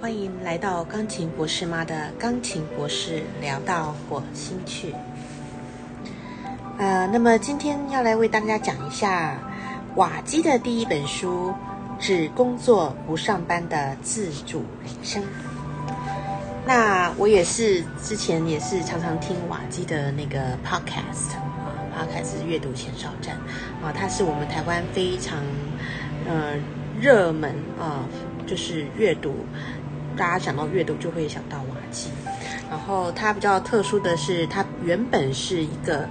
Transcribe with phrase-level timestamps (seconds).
[0.00, 4.94] 欢迎来到钢琴博士妈的钢琴博士聊到火星去。
[6.78, 9.38] 呃，那么今天要来为大家讲一下
[9.96, 11.52] 瓦基的第一本书
[12.02, 15.22] 《只工作不上班的自主人生》。
[16.66, 23.36] 那我也是之前也是常常听瓦基的那个 podcast 啊，podcast 阅读前哨站
[23.82, 25.38] 啊，它是我们台湾非常
[26.26, 26.54] 呃
[26.98, 28.06] 热门啊，
[28.46, 29.34] 就是阅读。
[30.20, 32.10] 大家想到阅读就会想到瓦基，
[32.68, 36.06] 然后他比较特殊的是，他原本是一个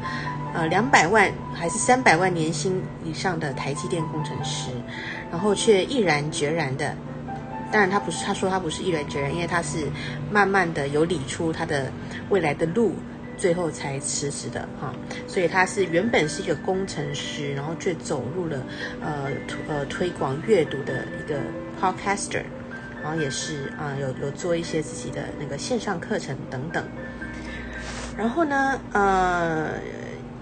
[0.52, 4.72] 呃两百万还是三百万年薪以上的台积电工程师，
[5.30, 6.96] 然后却毅然决然的，
[7.72, 9.88] 当然他不是他说他不是毅然决然，因为他是
[10.32, 11.92] 慢慢的有理出他的
[12.32, 12.96] 未来的路，
[13.38, 14.92] 最后才辞职的哈，
[15.28, 18.66] 所以他是原本是一个工程师，然后却走入了
[19.02, 19.30] 呃
[19.68, 21.40] 呃推广阅读的一个
[21.80, 22.42] podcaster。
[23.04, 26.84] 然后也是啊，有有做一些自己的那个线上课程等等。
[28.18, 29.70] 然后呢，呃，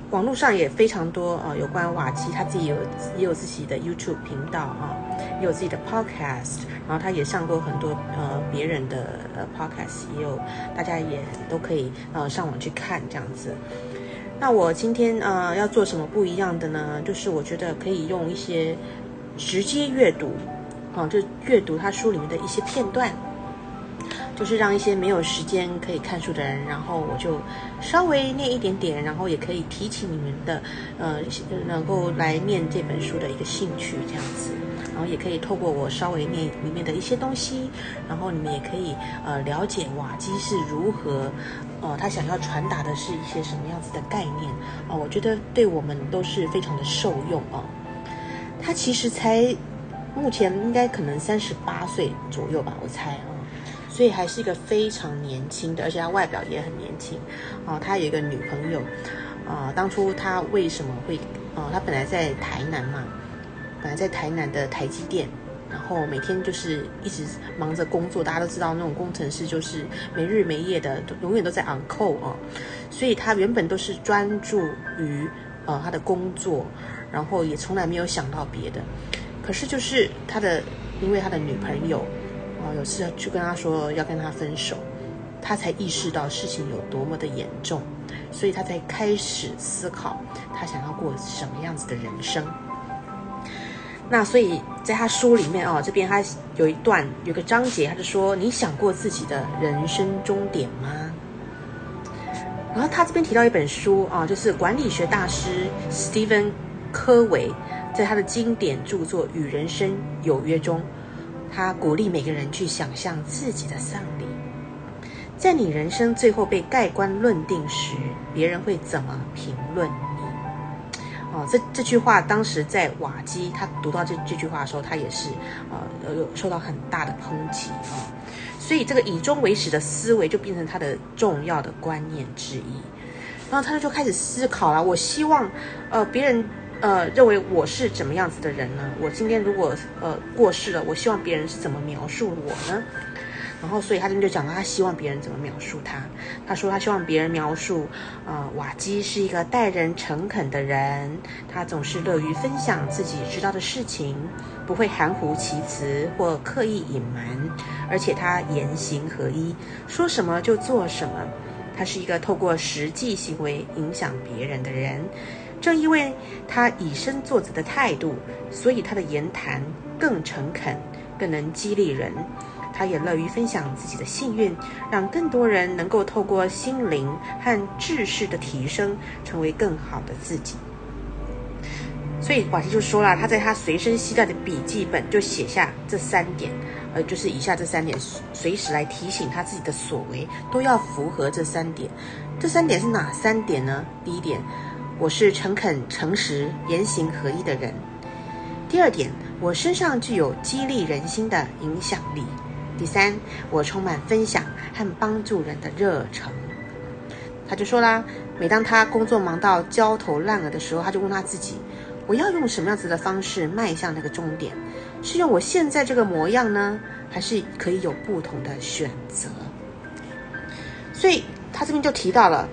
[0.09, 2.75] 网络上也非常多啊，有关瓦基他自己有
[3.17, 4.95] 也有自己的 YouTube 频道啊，
[5.39, 6.61] 也有自己的 Podcast。
[6.87, 10.39] 然后他也上过很多呃别人的呃 Podcast，也有
[10.75, 11.19] 大家也
[11.49, 13.53] 都可以呃上网去看这样子。
[14.39, 17.01] 那我今天呃要做什么不一样的呢？
[17.03, 18.75] 就是我觉得可以用一些
[19.37, 20.31] 直接阅读。
[20.97, 23.11] 哦，就阅读他书里面的一些片段，
[24.35, 27.39] 就是让一些没有时间可以看书的人，然后我就
[27.79, 30.59] 稍微念一点点，然后也可以提起你们的，
[30.97, 31.19] 呃，
[31.67, 34.49] 能够来念这本书的一个兴趣这样子，
[34.91, 37.69] 然后也可以透过我稍微念里面的一些东西，
[38.09, 41.31] 然后你们也可以呃了解瓦基是如何，
[41.81, 44.51] 呃，他想要传达的是一些什么样子的概念
[44.89, 47.63] 啊，我觉得对我们都是非常的受用哦。
[48.59, 49.55] 他其实才。
[50.17, 53.29] 目前应该可能三十八岁左右吧，我猜啊，
[53.87, 57.19] 所以还是一个非常年轻的，而且他外表也很年轻
[57.65, 57.79] 啊。
[57.79, 58.81] 他有一个女朋友
[59.47, 61.17] 啊，当初他为什么会
[61.55, 61.69] 啊？
[61.71, 63.03] 他本来在台南嘛，
[63.81, 65.29] 本来在台南的台积电，
[65.69, 67.23] 然后每天就是一直
[67.57, 68.23] 忙着工作。
[68.23, 69.85] 大家都知道那种工程师就是
[70.15, 72.35] 没日没夜的，永远都在 on call 啊。
[72.89, 74.59] 所以他原本都是专注
[74.97, 75.29] 于
[75.67, 76.65] 呃他的工作，
[77.11, 78.81] 然后也从来没有想到别的。
[79.47, 80.61] 可是就是他的，
[81.01, 81.99] 因为他的女朋友，
[82.59, 84.75] 啊，有次去跟他说要跟他分手，
[85.41, 87.81] 他才意识到事情有多么的严重，
[88.29, 90.19] 所以他才开始思考
[90.53, 92.45] 他想要过什么样子的人生。
[94.09, 96.21] 那所以在他书里面哦，这边他
[96.57, 101.09] 有一段有个章节，他就说：“你想过自己的人生终点吗？”
[102.75, 106.51] 然后他这边提到一本书啊，就是管理学大师 Stephen
[106.91, 107.49] 科维。
[107.97, 109.91] 在他的经典著作《与人生
[110.21, 110.79] 有约》中，
[111.51, 114.25] 他鼓励每个人去想象自己的丧礼。
[115.35, 117.95] 在你人生最后被盖棺论定时，
[118.35, 120.93] 别人会怎么评论你？
[121.33, 125.29] 哦，这这句话当时在瓦基他读到这这句话的时候，他也是
[125.71, 127.97] 呃有受到很大的抨击啊。
[128.59, 132.79] 所以这个以终为始的思维就变成他的重要的观念之一。
[133.49, 135.49] 然后他就开始思考了：我希望
[135.89, 136.47] 呃别人。
[136.81, 138.89] 呃，认为我是怎么样子的人呢？
[139.01, 142.83] 我今天如果呃过世了，我希望别人是怎么描述我呢？
[143.59, 145.99] 然后，所以他今天就讲到他希望别人怎么描述他。
[146.47, 147.87] 他说他希望别人描述，
[148.27, 151.17] 呃，瓦基是一个待人诚恳的人，
[151.51, 154.15] 他总是乐于分享自己知道的事情，
[154.67, 157.25] 不会含糊其辞或刻意隐瞒，
[157.89, 159.55] 而且他言行合一，
[159.87, 161.27] 说什么就做什么。
[161.75, 164.99] 他是一个透过实际行为影响别人的人。
[165.59, 166.13] 正因为
[166.47, 168.15] 他以身作则的态度，
[168.51, 169.61] 所以他的言谈
[169.99, 170.77] 更诚恳，
[171.19, 172.11] 更能激励人。
[172.73, 174.55] 他也乐于分享自己的幸运，
[174.91, 177.11] 让更多人能够透过心灵
[177.43, 178.95] 和知识的提升，
[179.25, 180.55] 成为更好的自己。
[182.21, 186.51] 所以瓦西就说了，他在他随身携带的笔记本就写下这三点，
[186.93, 187.97] 呃，就是以下这三点，
[188.31, 191.89] 随时来提醒他自己的所为都要符合这三点。
[192.39, 193.83] 这三点是哪三点呢？
[194.05, 194.39] 第一点。
[194.99, 197.71] 我是诚恳、诚实、言行合一的人。
[198.67, 202.23] 第二点，我身上具有激励人心的影响力。
[202.79, 203.13] 第三，
[203.51, 206.31] 我充满分享和帮助人的热忱。
[207.47, 208.03] 他就说啦，
[208.39, 211.59] 每当他工作忙到焦头烂额的时候，他就问他自己：
[212.07, 214.51] 我要用什么样子的方式迈向那个终点？
[215.03, 219.29] 是用我现在这个模样呢，还是可以有不同的选择？
[220.91, 221.23] 所以
[221.53, 222.49] 他这边就提到了。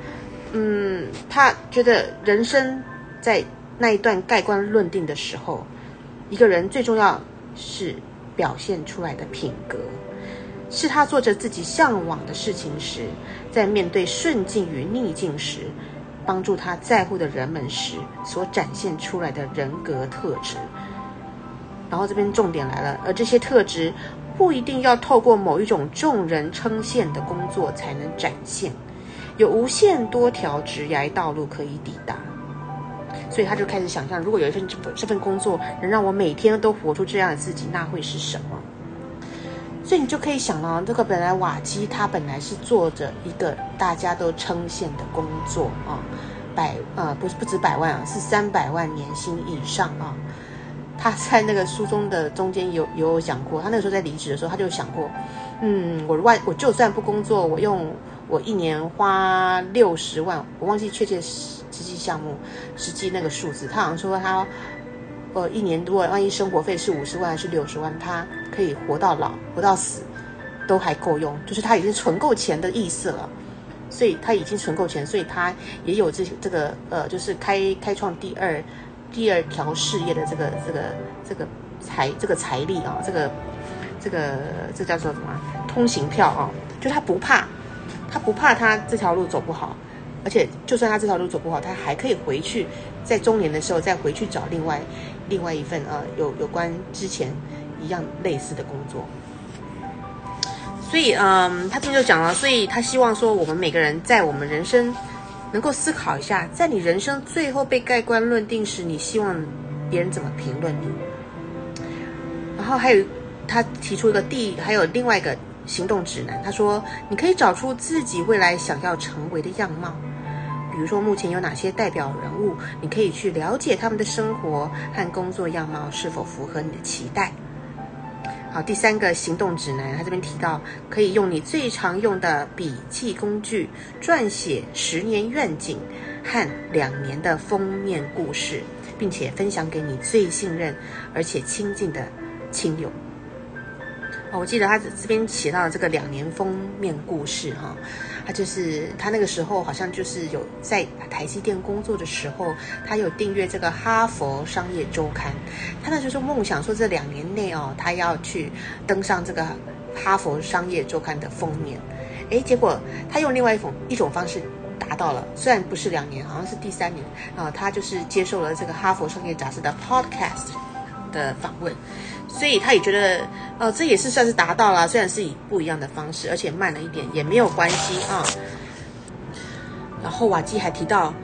[0.56, 2.80] 嗯，他觉得人生
[3.20, 3.44] 在
[3.76, 5.66] 那一段盖棺论定的时候，
[6.30, 7.20] 一个人最重要
[7.56, 7.94] 是
[8.36, 9.76] 表现出来的品格。
[10.70, 13.02] 是他做着自己向往的事情时，
[13.50, 15.60] 在面对顺境与逆境时，
[16.24, 20.56] 帮助他在乎的人们时所展现出来的人格特质。
[21.90, 23.92] 然后这边重点来了，而这些特质
[24.36, 28.72] 不一定要透过某一种众人称羡的工作才能展现，
[29.36, 32.16] 有无限多条职业道路可以抵达。
[33.30, 38.58] 所以他就开始想象，如果有一份这这份工作能让我每天都活出这样的自己，那会是什么？
[39.84, 45.98] 所以你就可以想到，这个本来瓦基他本来是做着一个大家都称羡的工作啊，
[46.54, 50.14] 百呃不是不止百万啊，是三百万年薪以上啊。
[50.96, 55.10] 他在那个书中的中间有有讲过，他那个时候在离职的时候，他就想过，
[55.60, 57.92] 嗯，我外我就算不工作，我用
[58.28, 62.36] 我一年花六十万，我忘记确切实际项目
[62.76, 64.46] 实际那个数字，他好像说他。
[65.36, 68.24] 呃，一年多，万一生活费是五十万还是六十万，他
[68.54, 70.04] 可以活到老，活到死，
[70.68, 71.36] 都还够用。
[71.44, 73.28] 就是他已经存够钱的意思了，
[73.90, 75.52] 所以他已经存够钱，所以他
[75.84, 78.62] 也有这这个呃，就是开开创第二
[79.12, 80.80] 第二条事业的这个这个
[81.28, 81.44] 这个
[81.80, 83.28] 财这个财力啊，这个
[84.00, 84.38] 这个
[84.72, 86.48] 这叫做什么通行票啊？
[86.80, 87.44] 就他不怕，
[88.14, 89.76] 他不怕他这条路走不好。
[90.24, 92.66] 而且，就算他这条路走不好，他还可以回去，
[93.04, 94.80] 在中年的时候再回去找另外
[95.28, 97.28] 另外一份呃有有关之前
[97.82, 99.04] 一样类似的工作。
[100.88, 104.94] 所以，嗯，他这边就讲了，所以他希望说，我们每个人在我们人生
[105.52, 109.36] 能够思考一下，在你人生最后被盖棺论定时，你希望
[109.90, 110.88] 别人怎么评论你？
[112.56, 113.04] 然后还有
[113.46, 119.94] 他提出一个第，还有另外一个行动指南，他说你可以找出自己未来想要成为的样貌。
[120.72, 127.30] 比如说，目前有哪些代表人物，你可以去了解他们的生活和工作样貌是否符合你的期待。
[128.50, 133.70] 好，第三个行动指南，他这边提到，可以用你最常用的笔记工具
[134.02, 135.78] 撰写十年愿景
[136.24, 138.60] 和两年的封面故事，
[138.98, 140.76] 并且分享给你最信任
[141.14, 142.04] 而且亲近的
[142.50, 142.90] 亲友。
[144.36, 147.76] 我记得他这边写到这个两年封面故事哈，
[148.26, 152.52] 他就是他那个时候好像就是有在台积电工作的时候，
[152.84, 155.32] 他有订阅这个哈佛商业周刊，
[155.84, 158.50] 他那就是梦想说这两年内哦，他要去
[158.88, 159.46] 登上这个
[159.94, 161.78] 哈佛商业周刊的封面，
[162.30, 162.78] 诶，结果
[163.08, 164.42] 他用另外一种一种方式
[164.80, 167.06] 达到了，虽然不是两年，好像是第三年
[167.36, 170.50] 啊，他就是接受了这个哈佛商业杂志的 podcast
[171.12, 171.72] 的访问。
[172.36, 173.26] 所以他也觉得，
[173.60, 178.26] 呃，这也是算是达到了，虽然是以不一样的方式，而且慢了一点，也没有关系啊。
[180.02, 181.14] 然后瓦基还提到，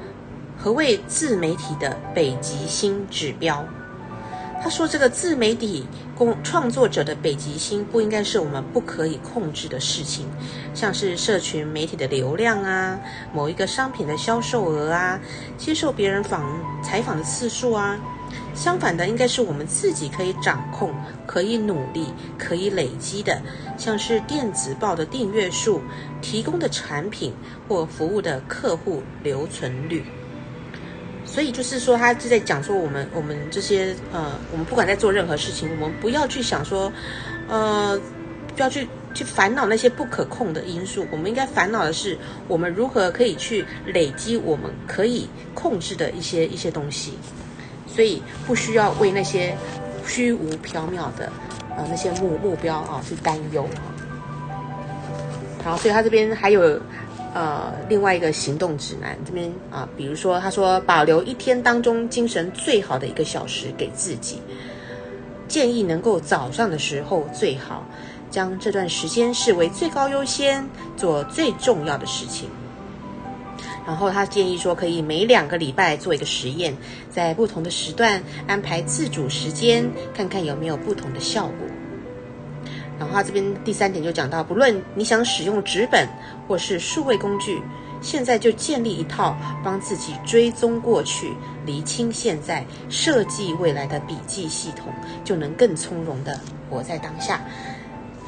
[0.57, 3.67] 何谓自媒体的北极星指标？
[4.63, 10.27] 他说，这个自媒体工创作者的北极星不应该是我们不可以控制的事情，
[10.75, 12.99] 像是社群媒体的流量啊，
[13.33, 15.19] 某一个商品的销售额啊，
[15.59, 16.45] 接受别人访
[16.85, 17.99] 采访的次数啊。
[18.55, 20.93] 相反的，应该是我们自己可以掌控、
[21.27, 22.07] 可以努力、
[22.39, 23.41] 可以累积的，
[23.79, 25.81] 像是电子报的订阅数、
[26.21, 27.33] 提供的产品
[27.69, 30.05] 或服务的客户留存率。
[31.25, 36.93] 所以就是说，他就在讲说，我们我们这些呃，我们不管在做任何事情，我们不要去想说，
[37.49, 37.99] 呃，
[38.57, 47.13] 不要去去烦恼那些不可控的因素，我们应该烦恼的是，我们如何可以去累积我们可以控制的一些一些东西。
[48.01, 49.55] 所以不需要为那些
[50.07, 51.31] 虚无缥缈的
[51.77, 53.69] 呃那些目目标啊去担忧。
[55.63, 56.81] 好，所以他这边还有
[57.35, 64.41] 呃另外一个行动指南，这边啊，比如说他说保留一天当中精神最好的一个小时给自己，
[65.47, 67.85] 建议能够早上的时候最好，
[68.31, 70.67] 将这段时间视为最高优先，
[70.97, 72.49] 做最重要的事情。
[73.87, 76.77] 然后他建议说，可以每两个礼拜做一个实验，
[77.11, 81.67] 在不同的时段安排自主时间，看看有没有不同的效果。
[82.99, 86.07] 然后他这边第三点就讲到，不论你想使用纸本
[86.47, 87.61] 或是数位工具，
[88.01, 91.33] 现在就建立一套帮自己追踪过去、
[91.65, 94.93] 厘清现在、设计未来的笔记系统，
[95.25, 97.41] 就能更从容的活在当下。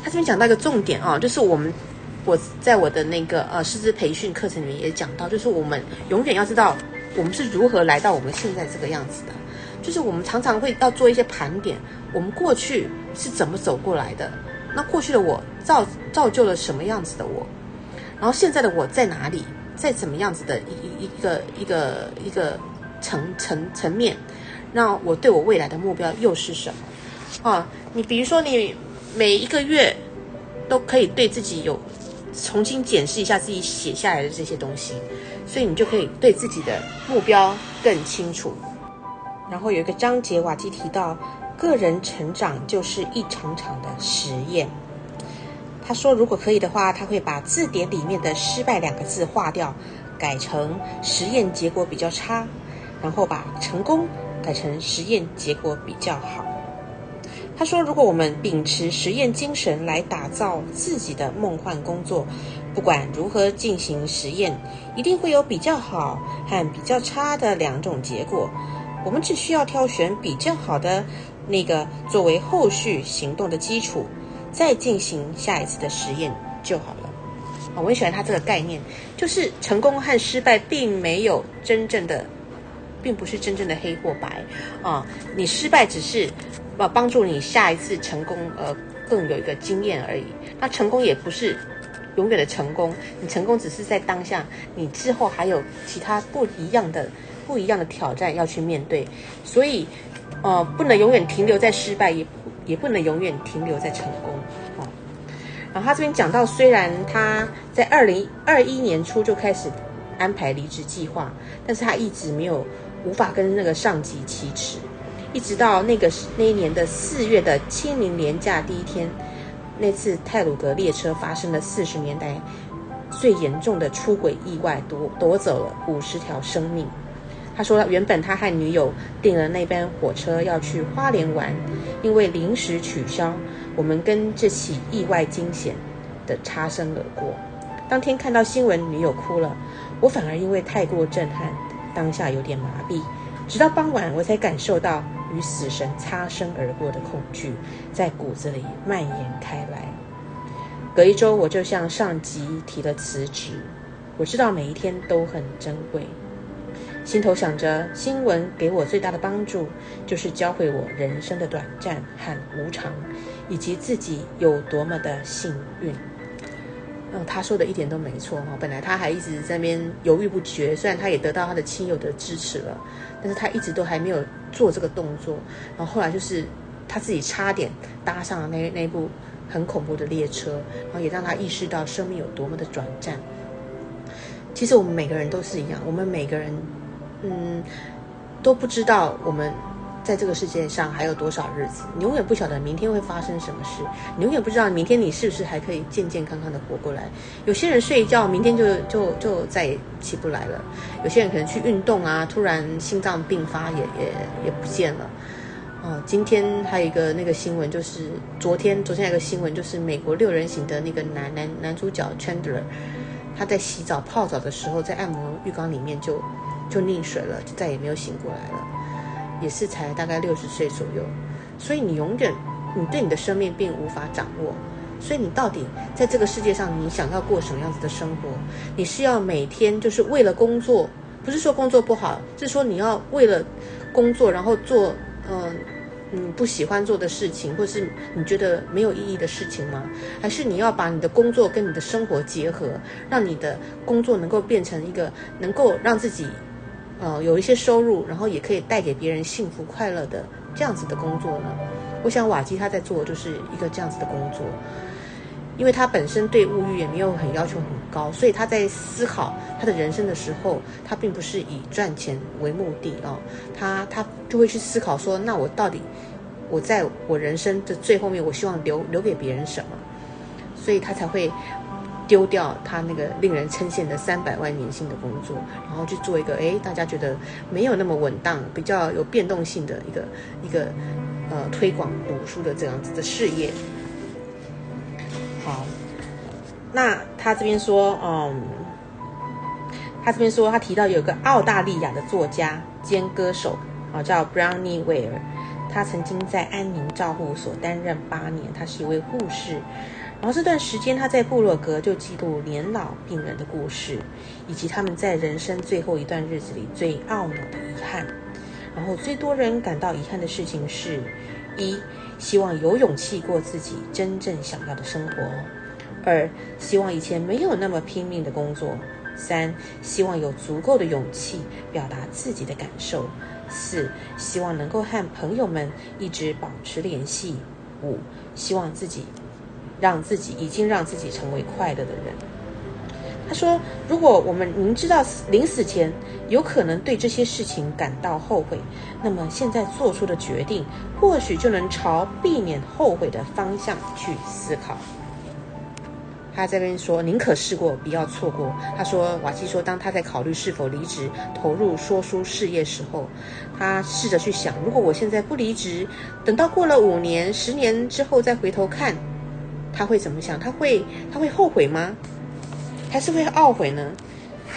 [0.02, 1.72] 他这边讲到一个重点啊，就是我们。
[2.24, 6.76] 我在我的那个呃师资培训课程里面也讲到，就是我们永远要知道
[7.16, 9.32] 我们是如何来到我们现在这个样子的，
[9.82, 11.76] 就是我们常常会要做一些盘点，
[12.12, 14.30] 我们过去是怎么走过来的，
[14.74, 17.44] 那过去的我造造就了什么样子的我，
[18.20, 19.42] 然后现在的我在哪里，
[19.74, 22.56] 在怎么样子的一一一个一个一个
[23.00, 24.16] 层层层面，
[24.72, 26.72] 那我对我未来的目标又是什
[27.42, 27.50] 么？
[27.50, 28.76] 啊，你比如说你
[29.16, 29.96] 每一个月。
[30.68, 31.78] 都可以对自己有
[32.32, 34.94] 重新检视一下自己写下来的这些东西，
[35.46, 38.54] 所以你就可以对自己的目标更清楚。
[39.50, 41.16] 然后有一个章节，瓦基提到，
[41.58, 44.68] 个人成长就是一场场的实验。
[45.86, 49.74] 他说，如果可以的话，他会把字典里面的“失败”两个字划掉，
[50.18, 52.46] 改成“实验结果比较差”，
[53.02, 54.06] 然后把“成功”
[54.42, 56.46] 改成“实验结果比较好”。
[57.62, 62.26] 他说，如果我们秉持实验精神来打造自己的梦幻工作，
[62.74, 64.60] 不管如何进行实验，
[64.96, 68.50] 一定会有比较好和比较差的两种结果。
[69.04, 71.04] 我们只需要挑选比较好的
[71.46, 74.06] 那个作为后续行动的基础，
[74.50, 77.08] 再进行下一次的实验就好了。
[77.76, 78.80] 啊，我很喜欢他这个概念，
[79.16, 82.26] 就是成功和失败并没有真正的，
[83.00, 84.42] 并不是真正的黑或白
[84.82, 85.06] 啊。
[85.36, 86.28] 你失败只是
[86.78, 88.76] 呃帮助你下一次成功呃
[89.08, 90.24] 更有一个经验而已。
[90.60, 91.56] 那成功也不是
[92.16, 97.08] 永远的成功，你成功只是在当下，你之后还有其他不一样的。
[97.44, 99.06] 不一样的挑战要去面对，
[99.44, 99.84] 所以，
[100.42, 102.24] 呃，不能永远停留在失败，也
[102.64, 104.32] 也不能永远停留在成功。
[104.78, 104.86] 哦，
[105.74, 109.68] 然后他这边讲到，虽然他在二零二一年初就开始
[110.18, 111.32] 安排离职计划，
[111.66, 112.64] 但是他一直没有
[113.04, 114.78] 无法跟那个上级启齿，
[115.32, 119.08] 一直到那个那一年的四月的清明年假第一天，
[119.78, 122.38] 那次泰鲁格列车发生了四十年代
[123.10, 126.86] 最严重的出轨意外，夺夺走了五十条生命。
[127.56, 131.54] 他说，原本他和女友订了那班火车要去花莲玩，
[132.02, 133.32] 因为临时取消，
[133.74, 135.74] 我们跟这起意外惊险
[136.26, 137.34] 的擦身而过。
[137.88, 139.54] 当天看到新闻，女友哭了，
[140.00, 141.52] 我反而因为太过震撼，
[141.94, 143.00] 当下有点麻痹。
[143.48, 147.52] 直到傍晚，我才感受到与死神擦身而过的恐惧
[147.92, 149.88] 在骨子里蔓延开来。
[150.94, 153.52] 隔一周，我就向上级提了辞职。
[154.18, 156.06] 我知道每一天都很珍贵。
[157.04, 159.66] 心头想着，新闻给我最大的帮助，
[160.06, 162.92] 就是教会我人生的短暂和无常，
[163.48, 165.92] 以及自己有多么的幸运。
[167.14, 168.56] 嗯，他说的一点都没错哈。
[168.60, 172.78] 本来他还一直在那边犹豫不决，虽然他也得到他的亲友的支持了，
[173.22, 175.38] 但是他一直都还没有做这个动作。
[175.78, 176.44] 然后后来就是
[176.86, 177.70] 他自己差点
[178.04, 179.08] 搭上了那那部
[179.48, 183.16] 很恐怖的列车，然后也让他意识到生命有多么的短暂。
[184.52, 186.52] 其实我们每个人都是一样，我们每个人。
[187.24, 187.62] 嗯，
[188.42, 189.54] 都不知道我们
[190.04, 193.82] 在这个世界上还有多少日子，你永远不晓得明天会发生什么事，
[194.16, 197.08] 你永远不知道明天你是不是还可以健健康康的活过来。
[197.46, 200.60] 有些人睡一觉，明天就就就再也起不来了；
[201.04, 204.12] 有些人可能去运动啊，突然心脏病发也也
[204.46, 205.08] 也不见了。
[205.82, 212.62] 哦，今天还有一个那个新闻，就是昨天昨天有个新闻，就是美国六人行的那个男男男主角 Chandler，
[213.36, 216.20] 他在洗澡泡澡的时候，在按摩浴缸里面就。
[216.70, 218.66] 就溺水了，就再也没有醒过来了，
[219.42, 221.02] 也是才大概六十岁左右。
[221.58, 222.32] 所以你永远，
[222.76, 224.54] 你对你的生命并无法掌握。
[225.00, 228.28] 所以你到底在这个世界上，你想要过什么样子的生活？
[228.76, 230.88] 你是要每天就是为了工作，
[231.24, 233.44] 不是说工作不好，是说你要为了
[233.92, 234.94] 工作，然后做
[235.28, 235.52] 嗯
[236.12, 239.82] 嗯不喜欢做的事情，或是你觉得没有意义的事情吗？
[240.20, 242.68] 还是你要把你的工作跟你的生活结合，
[243.10, 246.28] 让你的工作能够变成一个能够让自己。
[247.02, 251.46] 呃，有一些收入，然后也可以带给别人幸福快乐的这样子的工作呢。
[252.04, 254.46] 我想瓦基他在做就是一个这样子的工作，
[255.58, 263.18] 因为他本身对物欲也没有很要求很高，所以他在思考他的人生的时候，他并不是以赚钱为目的啊，
[263.58, 265.82] 他他就会去思考说，那我到底
[266.48, 269.70] 我在我人生的最后面，我希望留留给别人什么，
[270.54, 271.28] 所以他才会。
[272.12, 275.34] 丢掉他那个令人称羡的三百万年薪的工作，
[275.66, 277.16] 然后去做一个哎，大家觉得
[277.50, 280.04] 没有那么稳当、比较有变动性的一个
[280.42, 280.66] 一个
[281.30, 283.50] 呃推广读书的这样子的事业。
[285.42, 285.64] 好，
[286.70, 288.42] 那他这边说，嗯，
[290.04, 293.56] 他这边说他提到有个澳大利亚的作家兼歌手
[293.90, 295.18] 啊，叫 Brownie Ware，
[295.72, 299.62] 他曾经在安宁照护所担任八年，他是一位护士。
[300.22, 303.98] 然后这段时间，他在部落格就记录年老病人的故事，
[304.46, 308.06] 以及他们在人生最后一段日子里最懊恼的遗憾。
[308.76, 311.02] 然后最多人感到遗憾的事情是：
[311.56, 311.76] 一、
[312.20, 315.16] 希望有勇气过自己真正想要的生活；
[316.04, 318.78] 二、希望以前没有那么拼命的工作；
[319.16, 319.52] 三、
[319.82, 321.40] 希望有足够的勇气
[321.72, 323.00] 表达自己的感受；
[323.48, 327.34] 四、希望能够和朋友们一直保持联系；
[327.82, 327.98] 五、
[328.36, 329.04] 希望自己。
[329.82, 332.14] 让自己已经让自己成为快乐的人。
[333.28, 333.58] 他说
[333.88, 335.92] ：“如果我们明知道临死前
[336.28, 338.58] 有可能对这些事情感到后悔，
[339.02, 340.64] 那么现在做出的决定，
[341.00, 344.76] 或许就能朝避免后悔的方向去思考。”
[346.34, 353.06] 他这边说：“宁可试过，不要错过。”他说：“瓦基说，当他在考虑是否离职投入说书事业时候，
[353.58, 355.86] 他试着去想，如果我现在不离职，
[356.24, 358.96] 等到过了五年、十年之后再回头看，
[359.72, 360.38] 他会怎么想？
[360.38, 361.96] 他会他会后悔吗？”
[362.90, 363.90] 还是会懊悔呢？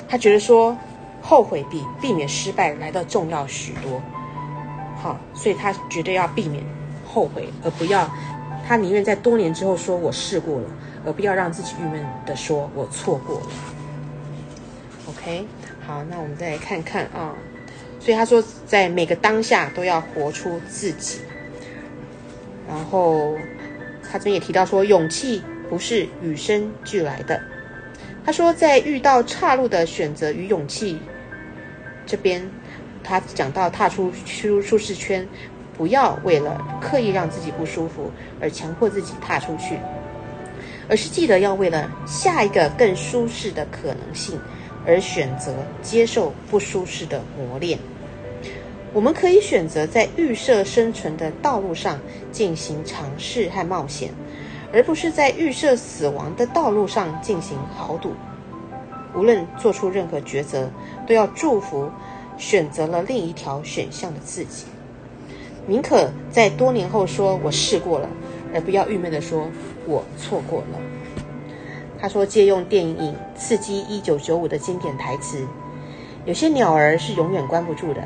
[0.09, 0.77] 他觉得说，
[1.21, 4.01] 后悔比避免失败来的重要许多。
[4.97, 6.61] 好，所以他绝对要避免
[7.05, 8.11] 后悔，而不要
[8.67, 10.69] 他宁愿在多年之后说我试过了，
[11.05, 13.47] 而不要让自己郁闷的说我错过了。
[15.07, 15.47] OK，
[15.87, 17.33] 好，那我们再来看看啊。
[18.01, 21.21] 所以他说，在每个当下都要活出自己。
[22.67, 23.35] 然后
[24.15, 27.37] 他这边也提到说，勇气不是与生俱来的。
[28.25, 30.97] 他说，在遇到岔路的选择与勇气
[32.05, 32.49] 这边，
[33.03, 35.27] 他讲到踏出舒舒适圈，
[35.77, 39.77] 不要为了刻意让自己不舒服而强迫自己踏出去，
[40.87, 44.39] 而是记得要为了下一个更舒适的可能性
[44.87, 47.77] 而选择接受不舒适的磨练。
[48.95, 51.99] 我们可以选择在预设生存的道路上
[52.31, 54.09] 进行尝试和冒险。
[54.73, 58.11] 而不是在预设死亡的道路上进行豪赌。
[59.15, 60.69] 无论做出任何抉择，
[61.07, 61.89] 都要祝福
[62.37, 64.65] 选择了另一条选项的自己。
[65.65, 68.09] 宁可在多年后说“我试过了”，
[68.53, 69.47] 而不要郁闷地说
[69.87, 70.79] “我错过了”。
[71.97, 75.47] 他说：“借用电影《刺激一九九五》的经典台词，
[76.25, 78.05] 有些鸟儿是永远关不住的，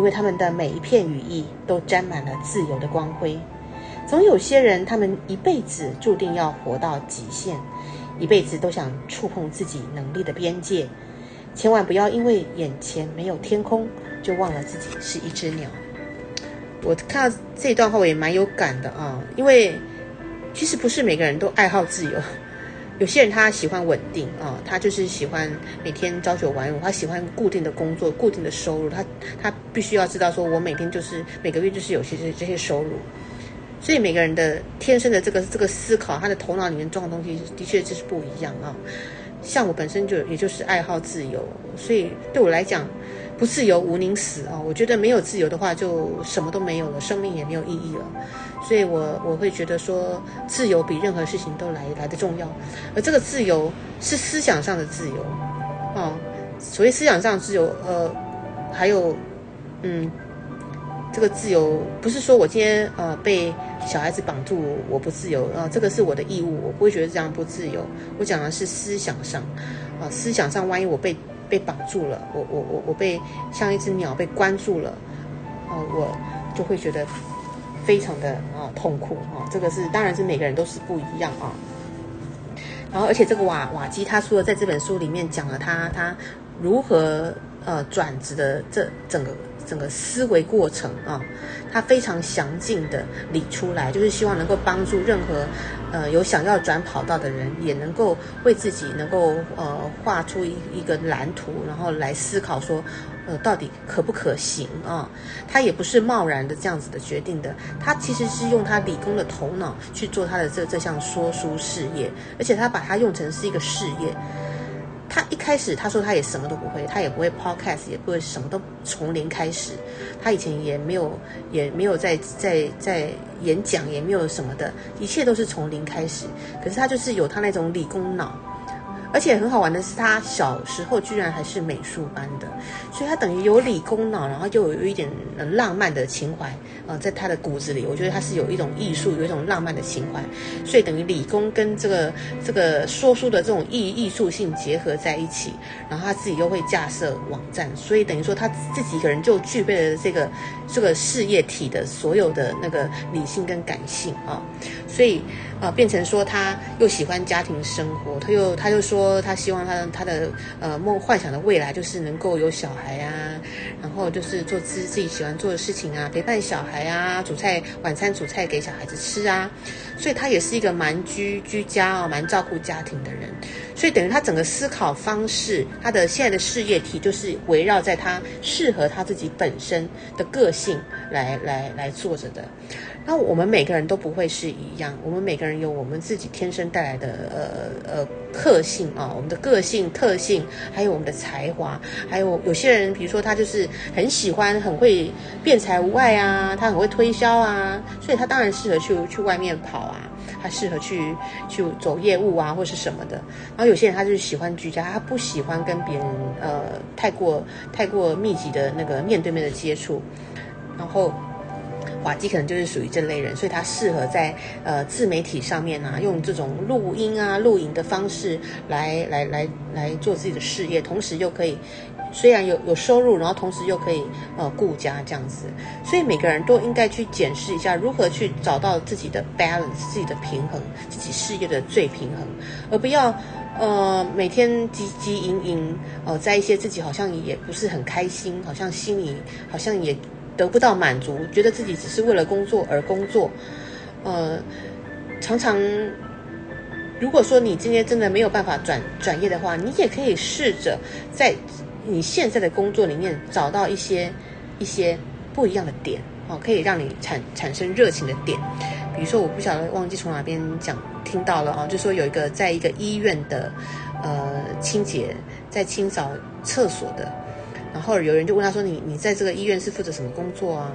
[0.00, 3.38] 因为他们的每一片羽翼都沾满了自由的光辉。”
[4.08, 7.54] 总有些人，他们一辈子注定要活到极限，
[8.18, 10.88] 一辈子都想触碰自己能力的边界。
[11.54, 13.86] 千万不要因为眼前没有天空，
[14.22, 15.68] 就忘了自己是一只鸟。
[16.82, 19.74] 我看到这段话，我也蛮有感的啊，因为
[20.54, 22.18] 其实不是每个人都爱好自由，
[23.00, 25.50] 有些人他喜欢稳定啊，他就是喜欢
[25.82, 29.02] 每天朝九晚五，他喜欢固定的工作、固定的收入，他
[29.42, 32.90] 他必须要知道说，我每天就是每个月就是有些这这些收入。
[33.80, 38.76] 所以每个人的天生的这个这个思考，他的头脑里面装的东西的确就是不一样啊。
[39.42, 41.42] 像我本身就也就是爱好自由，
[41.76, 42.86] 所以对我来讲，
[43.38, 44.60] 不自由无宁死啊。
[44.64, 48.04] 我觉得没有自由的话，就什么都没有了，生命也没有意义了。
[48.68, 52.46] 所以我我会觉得说，自由比任何事情都来来的重要。
[52.94, 55.22] 而这个自由是思想上的自由
[55.94, 56.12] 啊。
[56.58, 58.14] 所谓思想上自由，呃，
[58.72, 59.16] 还有
[59.82, 60.10] 嗯。
[61.12, 63.52] 这个自由不是说我今天呃被
[63.84, 67.84] 小孩子绑住我不自由啊，这个是我的义务，我不会觉得这样不自由。
[68.16, 69.42] 我讲的是思想上，
[70.00, 71.16] 啊，思想上万一我被
[71.48, 73.20] 被绑住了，我我我我被
[73.52, 74.90] 像一只鸟被关住了，
[75.68, 76.16] 啊，我
[76.54, 77.04] 就会觉得
[77.84, 79.48] 非常的啊痛苦啊。
[79.50, 81.50] 这个是当然是每个人都是不一样啊。
[82.92, 86.16] 然后而且这个瓦瓦基他除了在这本书里面讲了他他
[86.62, 89.34] 如何呃转职的这整个。
[89.70, 91.22] 整个思维过程啊，
[91.72, 95.46] 他非常详尽的理出来，就是希望能够帮助任何
[95.92, 102.82] 呃有想要转跑道的人，也能够为自己能够呃画出一一个蓝图，然后来思考说，
[103.28, 105.08] 呃到底可不可行啊？
[105.46, 114.12] 他也不是贸然的这样子的决定的，他其实是用他理工的头脑去做他的这这项说书事业，而且他把它用成是一个事业。
[115.10, 119.72] 他一开始他说他也什么都不会，他也不会 podcast，也不会什么都从零开始。
[120.22, 121.18] 他以前也没有
[121.50, 123.10] 也没有在在在
[123.42, 126.26] 演讲，也没有什么的，一切都是从零开始。
[126.62, 128.38] 可是他就是有他那种理工脑。
[129.12, 132.46] 而且很好玩的是，他小时候居然还是美术班的，
[132.92, 135.08] 所以他等于有理工脑，然后又有一点
[135.52, 136.46] 浪漫的情怀
[136.86, 140.22] 啊，在他的骨子里，我觉得他是有一种艺术，有一种浪漫的情怀，
[140.64, 142.12] 所以等于理工跟这个
[142.44, 145.52] 这个说书的这种艺艺术性结合在一起，
[145.88, 150.30] 然后他自己又会架设网站，所以等于说他自己一个人就具备了这个
[150.72, 154.40] 这个事业体的所有的那个理性跟感性啊，
[154.90, 155.22] 所以。
[155.62, 163.12] 呃，变成说他又喜欢家庭生活，他又他又说他希望他他的呃梦幻想的未来就是能够有小孩啊，
[163.82, 169.50] 然后就是做自自己喜欢做的事情啊，陪伴小孩啊，煮菜晚餐煮菜给小孩子吃啊，
[170.00, 173.28] 所以他也是一个蛮居居家啊，蛮照顾家庭的人。
[173.76, 180.78] 所以等于他整个思考方式，他的现在的事业体就是围绕在他适合他自己本身的个性
[181.10, 182.42] 来来来做着的。
[183.06, 195.10] 那我们每个人都不会是一样，我们每个人有我们自己天生带来的呃呃特性啊，我们的个性特性，还有我们的才华，还有有些人，比如说他就是很喜欢、很会
[195.42, 199.89] 辩才无碍啊，他很会推销啊，所以他当然适合去去外面跑，
[200.42, 201.14] 他适合去
[201.48, 203.16] 去走业务啊，或是什么的。
[203.56, 206.06] 然后有些人他就喜欢居家，他不喜欢跟别人
[206.40, 206.62] 呃
[206.96, 210.02] 太过太过密集的那个面对面的接触，
[210.78, 211.12] 然后。
[212.02, 221.58] 瓦基可能就是属于这类人，所以他适合在呃自媒体上面啊，用这种录音啊、录影的方式来来来来做自己的事业，同时又可以
[222.12, 224.02] 虽然有有收入，然后同时又可以
[224.36, 225.46] 呃顾家这样子。
[225.84, 232.26] 所以每个人都应该去检视一下，如何去找到自己的 balance、自己的平衡、自己事业的最平衡，
[232.70, 233.14] 而不要
[233.58, 239.14] 呃每天汲汲营营呃在一些自己好像也不是很开心，好像心里
[239.50, 239.96] 好像也。
[240.36, 243.30] 得不到满足，觉得自己只是为了工作而工作，
[244.04, 244.38] 呃，
[245.20, 245.54] 常常，
[246.98, 250.78] 如果说你今天真的没有办法转转业的话，你也可以试着
[251.12, 251.34] 在
[251.86, 254.12] 你现在的工作里面找到一些
[254.58, 254.98] 一些
[255.34, 258.38] 不一样的点哦，可以让你产产生热情的点。
[258.94, 263.52] 比如说，我不晓得忘记从哪边讲听到了啊，就说有一个在一个医院的
[264.02, 265.16] 呃清洁
[265.48, 266.10] 在清扫
[266.42, 267.10] 厕所的。
[267.72, 270.72] 然后有人就问他说：“你你在这个医院是负责什么工作啊？”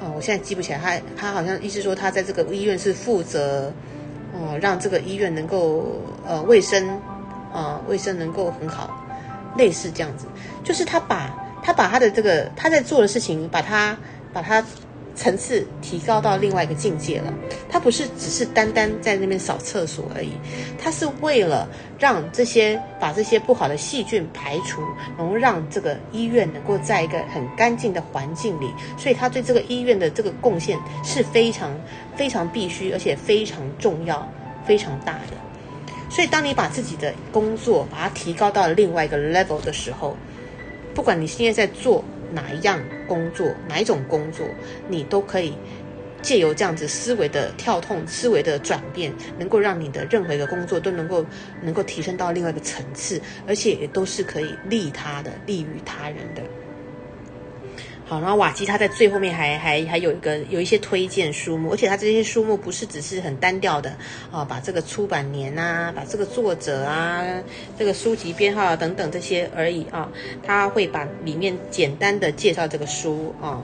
[0.00, 0.78] 哦，我现在记不起来。
[0.78, 3.72] 他他好像意思说他在这个医院是负责，
[4.34, 6.86] 哦，让这个医院能够呃卫生
[7.52, 9.01] 啊卫生能够很好，
[9.56, 10.26] 类似这样子。
[10.62, 11.30] 就是他把
[11.62, 13.96] 他把他的这个他在做的事情，把他
[14.32, 14.64] 把他。
[15.14, 17.30] 层次提高到另外一个境界了，
[17.68, 20.32] 他不是只是单单在那边扫厕所而已，
[20.82, 24.80] 他是为了让这些把这些不好的细菌排除，
[25.18, 31.70] 然后让这个医院能够在一个很干净的环境里，所以他对这个医院的这个贡献是非常
[32.16, 34.26] 非常必须，而且非常重要、
[34.64, 35.36] 非常大的。
[36.14, 40.14] 所以，当你把自己的工作把它提高到另外一个 level 的时候，
[40.94, 42.04] 不管你现在在做。
[42.34, 44.46] 哪一样工作，哪一种工作，
[44.88, 45.52] 你都可以
[46.22, 51.26] 借由这样子思维的跳动、思维的转变，能够让你的任何一个工作都能够
[51.60, 56.42] 能够提升到另外一个层次，而且也都是可以利他的、利于他人的。
[58.12, 63.96] 好，然后瓦基他在最后面还还还有一个有一些推荐书目，而且他这些书目不是只是很单调的
[64.30, 67.24] 啊，把这个出版年啊，把这个作者啊，
[67.78, 70.10] 这个书籍编号等等这些而已啊，
[70.42, 73.62] 他会把里面简单的介绍这个书啊。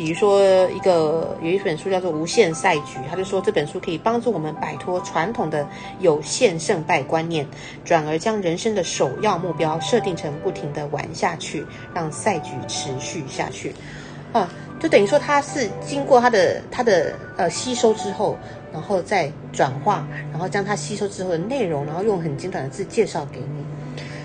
[0.00, 7.46] 比如说，一个有一本书叫做《无限赛局》，他就说这本书可以帮助我们摆脱传统的有限胜败观念，
[7.84, 13.74] 转而将人生的首要目标设定成不停的玩下去，让赛局持续下去。
[14.32, 18.38] 啊，就等于说他是经过他的他的呃吸收之后，
[18.72, 23.66] 然后再转化，然后将他吸收之后的内容，然后用很简短的字介绍给你。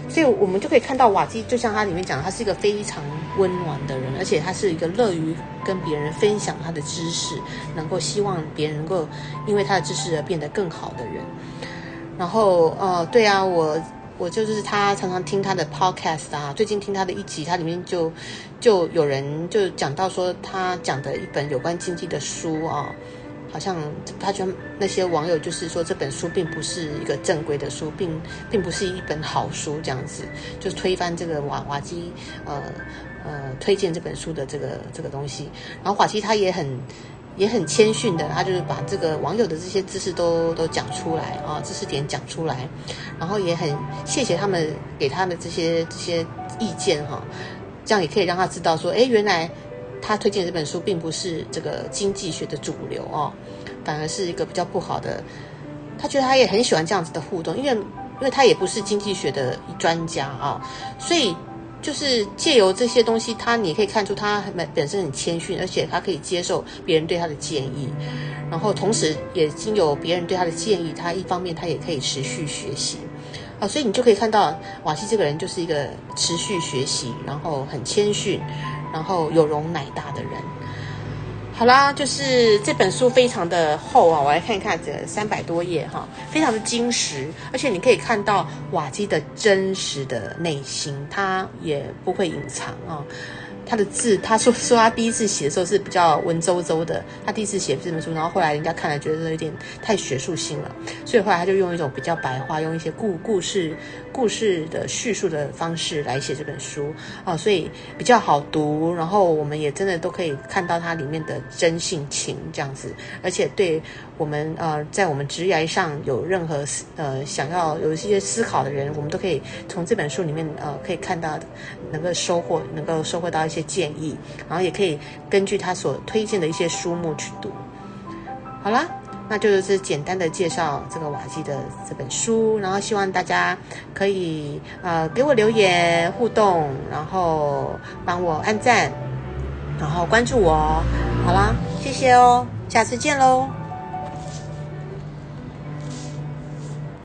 [0.08, 3.04] 所以我们就可以看到瓦基，就像他里面讲，他是一个非常
[3.38, 7.36] 温暖的人，而且他是一个乐于跟别人分享他的知识，
[7.76, 9.08] 能够希望别人能够
[9.46, 11.15] 因为他的知识而变得更好的人。
[12.18, 13.78] 然后，呃，对啊，我
[14.18, 18.10] 我就是他常常听他的 podcast 啊，最近听他的一集，他里面就
[18.62, 22.89] 就有人就讲到说，他讲的一本有关经济的书啊。
[23.56, 23.78] 好像
[24.20, 24.46] 他觉
[24.78, 30.24] 那些网友就是说这本书并不是一个正规的书，并并不是一本好书，这样子
[30.60, 32.12] 就推翻这个瓦瓦基
[32.44, 32.62] 呃
[33.24, 35.50] 呃推荐这本书的这个这个东西。
[35.82, 36.68] 然后瓦基他也很
[37.38, 42.68] 也很谦逊的，他就是把这个网友的这些知识都都讲出来啊，知识点讲出来，
[43.18, 46.28] 然后也很谢谢他们给他的这些这些
[46.60, 47.24] 意见哈，
[47.86, 49.50] 这样也可以让他知道说，哎，原来。
[50.06, 53.34] 他推荐这本书并不是这个经济学的主流哦，
[53.84, 55.24] 反而是一个比较不好的。
[55.98, 60.62] 他觉得他也很喜欢这样子的互动，因为因为他也不是经济学的专家啊，
[61.00, 61.36] 所以
[61.82, 67.89] 就是借由这些东西，他你可以看出他本本身很谦逊，而且他可以接受别人对他的建议，
[68.52, 73.00] 然后同时也经有别人对他的建议，他一方面他也可以持续学习
[73.60, 78.39] 啊，所以你就可以看到瓦西这个人就是一个持续学习，然后很谦逊。
[78.95, 80.31] 然后有容乃大的人，
[81.53, 93.03] 好啦，就是这本书非常的厚啊，我来看一看，这三百多页哈，非常的精实，而且你可以看到瓦基的真实的内心，他也不会隐藏啊。
[93.65, 99.51] 他的字，他说说他第一次写的时候是比较文绉绉的，他第一次写这本书，然后后来人家看了觉得有点
[99.82, 100.75] 太学术性了，
[101.06, 103.75] 所以后来他就用一种比较白话，用一些故故事
[104.12, 106.93] 故事的叙述的方式来写这本书。
[107.23, 113.82] 啊，所以比较好读，然后我们也真的都可以看到它里面的真性情这样子，而且对
[114.17, 116.63] 我们呃在我们职业上有任何
[116.95, 121.38] 呃想要有一些思考的人，我们都可以从这本书里面呃可以看到
[121.91, 123.65] 能够收获，能够收获到一些。
[123.65, 124.15] 建议，
[124.47, 124.97] 然后也可以
[125.28, 127.51] 根据他所推荐的一些书目去读。
[128.62, 128.88] 好啦，
[129.28, 131.58] 那就是简单的介绍这个瓦基的
[131.89, 133.58] 这本书，然后希望大家
[133.91, 137.71] 可以呃给我留言互动，然后
[138.06, 138.91] 帮我按赞，
[139.80, 140.82] 然后关注我。
[141.25, 143.64] 好啦，谢谢哦，下次见喽。